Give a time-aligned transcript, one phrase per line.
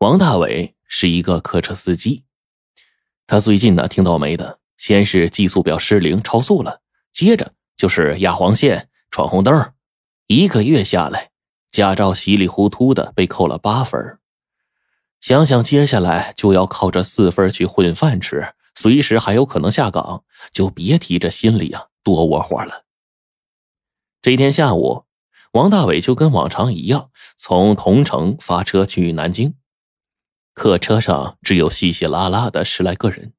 [0.00, 2.24] 王大伟是一个客车司机，
[3.26, 9.72] 他最近呢挺倒霉的，先是计速表失灵超速了，接着就是压黄线闯红灯，
[10.26, 11.30] 一个月下来，
[11.70, 14.18] 驾照稀里糊涂的被扣了八分。
[15.18, 22.84] 想想接下来就要靠这四分去混饭吃，随时还有可能下岗，就别提这心里啊多窝火了。
[24.20, 25.04] 这天下午，
[25.52, 29.54] 王大伟就跟往常一样，从桐城发车去南京。
[30.56, 33.34] 客车上只有稀稀拉拉的十来个人，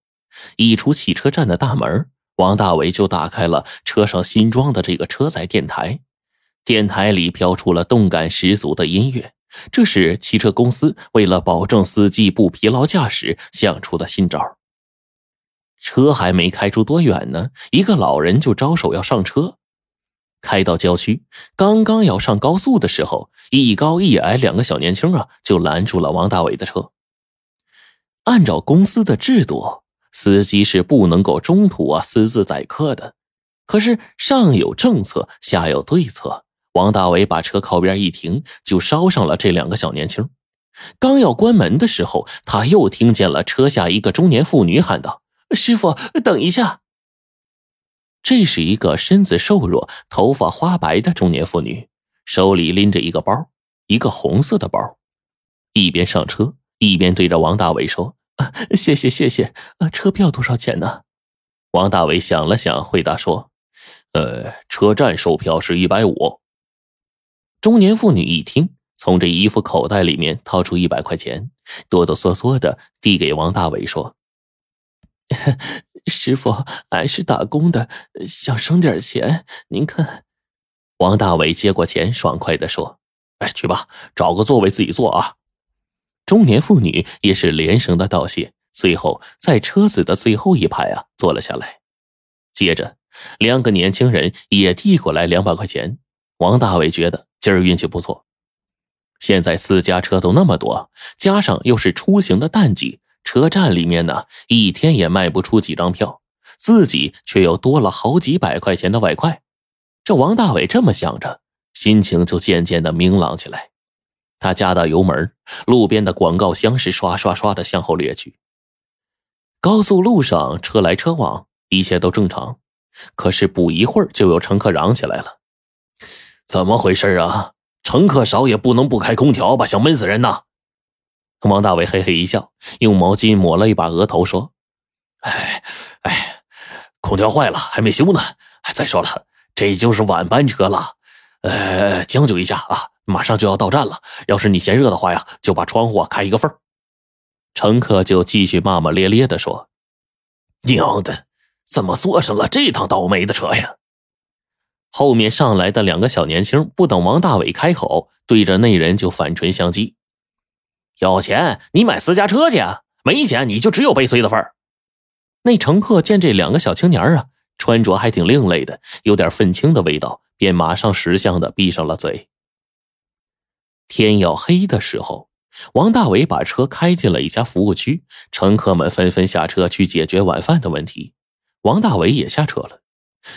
[0.55, 5.99] 一出汽车站的大门，王大伟就打开了车上新装的这个车载电台，
[6.63, 9.33] 电台里飘出了动感十足的音乐。
[9.71, 14.57] 这是汽车公司为了保证司机不疲劳驾驶想出的新招。
[15.81, 19.57] 车还没开出多远呢，一个老人就招手要上车。
[20.41, 21.23] 开到郊区，
[21.55, 26.91] 刚刚要上高速的时候，一高一矮两个小年轻啊，就拦住了王大伟的车。
[28.27, 33.15] 按照公司的制度，司机是不能够中途啊私自载客的。
[33.65, 36.43] 可是上有政策，下有对策。
[36.73, 40.29] 王大伟把车靠边一停，就捎上了这两个小年轻。
[40.99, 45.21] 刚要关门的时候，他又听见了车下一个中年妇女喊道
[45.55, 46.81] ：“师傅，等一下。”
[48.21, 51.87] 这是一个身子瘦弱、头发花白的中年妇女，
[52.25, 53.49] 手里拎着一个包，
[53.87, 54.97] 一个红色的包，
[55.71, 58.16] 一边上车一边对着王大伟说。
[58.75, 61.01] 谢谢谢谢，啊，车票多少钱呢？
[61.71, 63.51] 王大伟想了想，回答说
[64.13, 66.39] ：“呃，车站售票是一百五。”
[67.61, 71.51] 中年妇女一听，从这衣服口袋里面掏出一百块钱，
[71.89, 74.15] 哆哆嗦嗦的递给王大伟说
[76.05, 77.89] ：“师傅，俺是打工的，
[78.25, 80.23] 想省点钱，您看。”
[80.99, 82.99] 王大伟接过钱，爽快的说
[83.39, 85.35] ：“哎，去吧，找个座位自己坐啊。”
[86.27, 91.79] 中年妇女也是连声的道谢，最后在车子的最后一排啊坐了下来。
[92.53, 92.97] 接着，
[93.39, 95.99] 两个年轻人也递过来两百块钱。
[96.39, 98.25] 王大伟觉得今儿运气不错，
[99.19, 106.21] 现在私家车都那么多，加上又是出行的淡季，车站里面呢一天也卖不出几张票，
[106.57, 109.41] 自己却又多了好几百块钱的外快。
[110.03, 111.39] 这王大伟这么想着，
[111.73, 113.69] 心情就渐渐的明朗起来。
[114.39, 115.33] 他加大油门，
[115.65, 118.39] 路边的广告箱是刷刷刷的向后掠去。
[119.59, 122.59] 高速路上车来车往，一切都正常。
[123.15, 125.39] 可是不一会儿，就有乘客嚷起来了
[126.47, 127.53] ：“怎么回事啊？
[127.83, 129.65] 乘客少也不能不开空调吧？
[129.65, 130.43] 想闷死人呐！”
[131.41, 134.51] 王大伟嘿嘿一笑，用毛巾抹了一把额头，说
[135.21, 135.63] ：“哎
[136.01, 136.41] 哎，
[137.01, 138.19] 空调坏了还没修呢。
[138.73, 140.95] 再说了，这就是晚班车了，
[141.41, 146.53] 呃，将就一下啊。”马上就要到站了，要是你嫌热的话呀，就把窗户开一个缝
[147.53, 149.69] 乘客就继续骂骂咧咧的说
[150.63, 151.25] ：“娘的，
[151.65, 153.77] 怎么坐上了这趟倒霉的车呀？”
[154.91, 159.95] 后面上来的两个小年轻不等王大伟开口，对着那人就反唇相讥
[160.99, 164.53] ：“有钱你买私家车去啊，没钱你就只有被催的份儿。”
[165.43, 172.27] 那乘客见这两个小青年啊，穿着还挺另类的，有点愤青的味道，便马上识相的闭上了嘴。
[173.87, 175.29] 天要黑的时候，
[175.73, 181.13] 王大伟把车开进了一家服务区，乘客们纷纷下车去解决晚饭的问题。
[181.61, 182.81] 王大伟也下车了，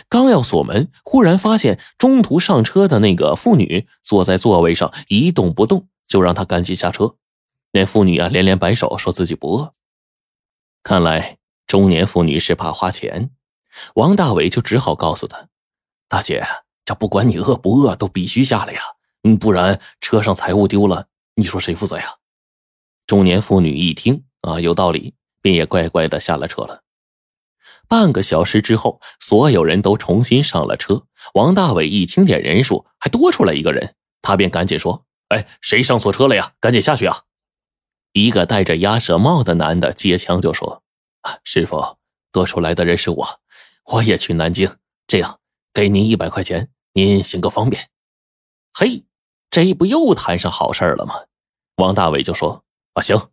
[0.07, 7.15] 刚要锁门，忽然发现中途上车的那个妇女坐在座位上一动不动，就让他赶紧下车。
[7.71, 9.73] 那妇女啊连连摆手，说自己不饿。
[10.83, 13.31] 看来中年妇女是怕花钱，
[13.95, 15.49] 王大伟就只好告诉她
[16.07, 16.45] ：“大姐，
[16.85, 18.81] 这不管你饿不饿，都必须下来呀。”
[19.23, 22.15] 嗯，不然车上财物丢了，你说谁负责呀？
[23.05, 26.83] 中年妇女一听啊，有道理，便也乖乖的下了车了。
[27.87, 31.05] 半个小时之后，所有人都重新上了车。
[31.33, 36.53] 王大伟一清点人数，还多出来一个人，他便赶紧说：“哎，谁上错车了呀？
[36.59, 37.23] 赶紧下去啊！”
[38.13, 40.83] 一个戴着鸭舌帽的男的接枪就说
[41.21, 41.97] ：“啊，师傅，
[42.31, 43.39] 多出来的人是我，
[43.91, 44.77] 我也去南京。
[45.05, 45.39] 这样，
[45.73, 47.89] 给您一百块钱，您行个方便。”
[48.73, 49.03] 嘿。
[49.51, 51.25] 这不又谈上好事了吗？
[51.75, 52.63] 王大伟就说
[52.93, 53.29] ：“啊，行。”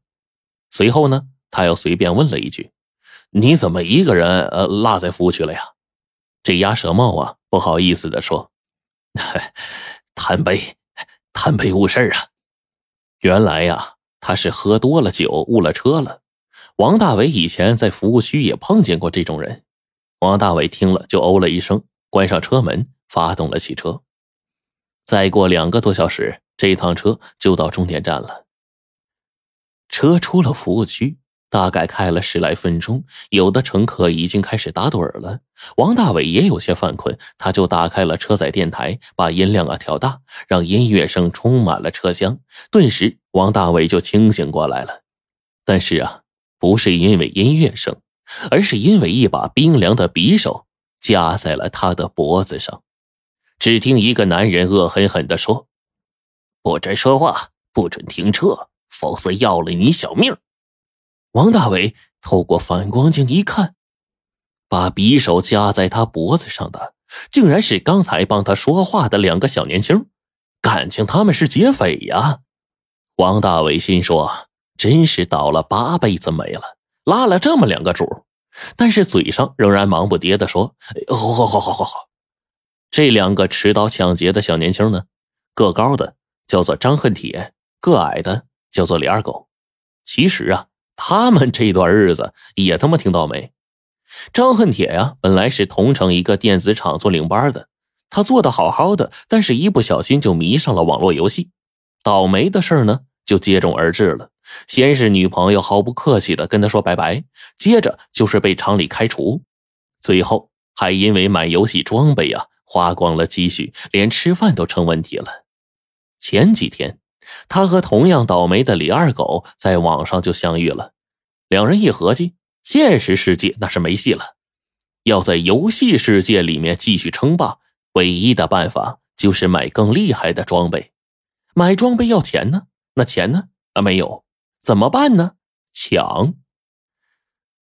[0.70, 2.72] 随后呢，他又随便问了一句
[3.30, 5.60] ：“你怎么一个人呃落在服务区了呀？”
[6.42, 8.50] 这鸭舌帽啊，不好意思的说
[10.16, 10.76] ：“贪杯，
[11.32, 12.28] 贪杯误事啊。”
[13.20, 16.22] 原来呀，他是喝多了酒误了车了。
[16.76, 19.64] 王大伟以前在服务区也碰见过这种人。
[20.20, 24.02] 王大伟听了就哦了一声，关上车门，发动了汽车。
[25.08, 28.44] 再过两个多小时，这趟车就到终点站了。
[29.88, 31.16] 车出了服务区，
[31.48, 35.40] 大概开了十来分钟，有的乘客已经开始打盹了。
[35.78, 42.40] 王大伟也有些犯困，他就打开了车载电台，把音量啊调大，让音乐声充满了车厢。
[42.70, 45.04] 顿时，王大伟就清醒过来了。
[45.64, 46.20] 但是啊，
[46.58, 47.96] 不是因为音乐声，
[48.50, 50.66] 而是因为一把冰凉的匕首
[51.00, 52.82] 夹在了他的脖子上。
[53.58, 55.66] 只听一个男人恶狠狠地说
[56.62, 60.36] ：“不准说话，不准停车，否则要了你小命！”
[61.32, 63.74] 王大伟透过反光镜一看，
[64.68, 66.94] 把匕首夹在他脖子上的，
[67.30, 70.06] 竟然是刚才帮他说话的两个小年轻，
[70.60, 72.40] 感情他们是劫匪呀！
[73.16, 78.24] 王大伟心说：“真是倒了八辈子霉了，拉了这么两个主。”
[78.76, 80.74] 但是嘴上仍然忙不迭地说
[81.08, 82.07] ：“好好好好好好。”
[82.90, 85.04] 这两个持刀抢劫的小年轻呢，
[85.54, 89.48] 个高的叫做张恨铁，个矮的叫做李二狗。
[90.04, 93.52] 其实啊，他们这段日子也他妈挺倒霉。
[94.32, 97.68] 张恨铁呀，本来是同城一个电子厂做领班的，
[98.08, 101.50] 他做的好好的，但是一不小心就迷上了网络游戏。
[102.02, 104.30] 倒霉的事呢，就接踵而至了。
[104.66, 107.22] 先是女朋友毫不客气的跟他说拜拜，
[107.58, 109.42] 接着就是被厂里开除，
[110.00, 112.46] 最后还因为买游戏装备啊。
[112.70, 115.46] 花光了积蓄，连吃饭都成问题了。
[116.20, 116.98] 前几天，
[117.48, 120.92] 他和同样倒霉的李二狗在网上就相遇了。
[121.48, 124.36] 两人一合计，现实世界那是没戏了，
[125.04, 127.56] 要在游戏世界里面继续称霸，
[127.92, 130.92] 唯一的办法就是买更厉害的装备。
[131.54, 132.64] 买装备要钱呢，
[132.96, 133.44] 那钱呢？
[133.72, 134.26] 啊，没有，
[134.60, 135.36] 怎么办呢？
[135.72, 136.34] 抢！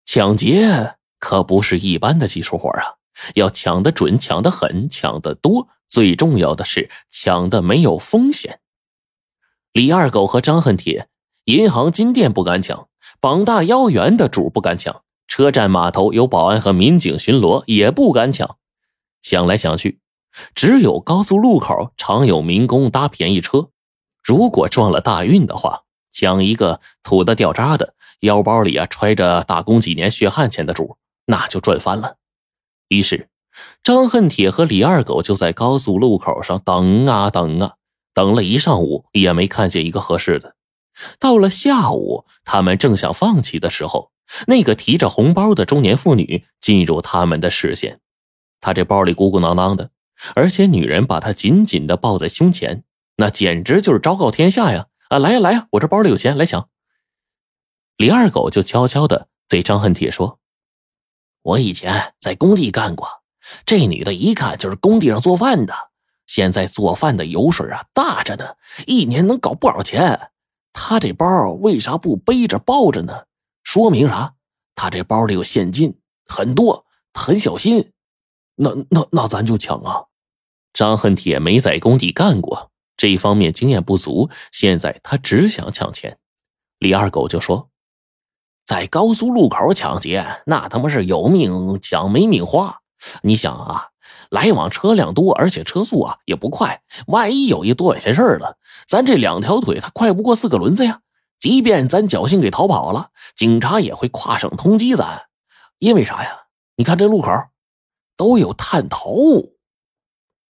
[0.04, 3.01] 抢劫可不是一般的技术活啊！
[3.34, 8.60] 要抢得准，抢得狠，抢得多，最重要的是抢的没有风险。
[9.72, 11.08] 李二狗和张恨铁，
[11.44, 12.88] 银行、金店不敢抢，
[13.20, 18.56] 膀大腰圆的主不敢抢，车站码头有保安和民警巡逻也不敢抢。
[19.22, 20.00] 想来想去，
[20.54, 23.70] 只有高速路口常有民工搭便宜车，
[24.22, 32.16] 如果撞了大运的话，抢一个土的掉渣的，腰包里啊揣着打工几年血汗钱的主，那就赚翻了。
[32.92, 33.28] 于是，
[33.82, 37.74] 张恨铁和李二狗就在高速路口上等啊等啊，
[38.14, 40.56] 等了一上午也没看见一个合适的。
[41.18, 44.10] 到了下午，他们正想放弃的时候，
[44.46, 48.00] 那个提着红包的中年妇女进入他们的视线。
[48.60, 49.90] 她这包里鼓鼓囊囊的，
[50.34, 52.84] 而且女人把她紧紧的抱在胸前，
[53.16, 54.86] 那简直就是昭告天下呀！
[55.08, 56.68] 啊，来呀来呀，我这包里有钱，来抢！
[57.96, 60.38] 李二狗就悄悄的对张恨铁说。
[61.42, 63.08] 我以前在工地干过，
[63.66, 65.74] 这女的一看就是工地上做饭的。
[66.26, 68.56] 现在做饭的油水啊大着呢，
[68.86, 70.30] 一年能搞不少钱。
[70.72, 73.24] 她这包为啥不背着抱着呢？
[73.64, 74.34] 说明啥？
[74.74, 77.90] 她这包里有现金很多，很小心。
[78.54, 80.04] 那那那咱就抢啊！
[80.72, 84.30] 张恨铁没在工地干过，这方面经验不足。
[84.52, 86.18] 现在他只想抢钱。
[86.78, 87.71] 李二狗就说。
[88.72, 92.78] 在高速路口抢劫，那他妈是有命抢没命花。
[93.20, 93.88] 你想啊，
[94.30, 101.00] 来往车辆多，而且车速啊也不快，万一有一多管闲事了，咱这两条腿它快不过四个轮子呀。
[101.38, 105.24] 即便咱侥幸给逃跑了，警察也会跨省通缉咱。
[105.78, 106.30] 因为啥呀？
[106.76, 107.30] 你看这路口
[108.16, 109.51] 都有探头。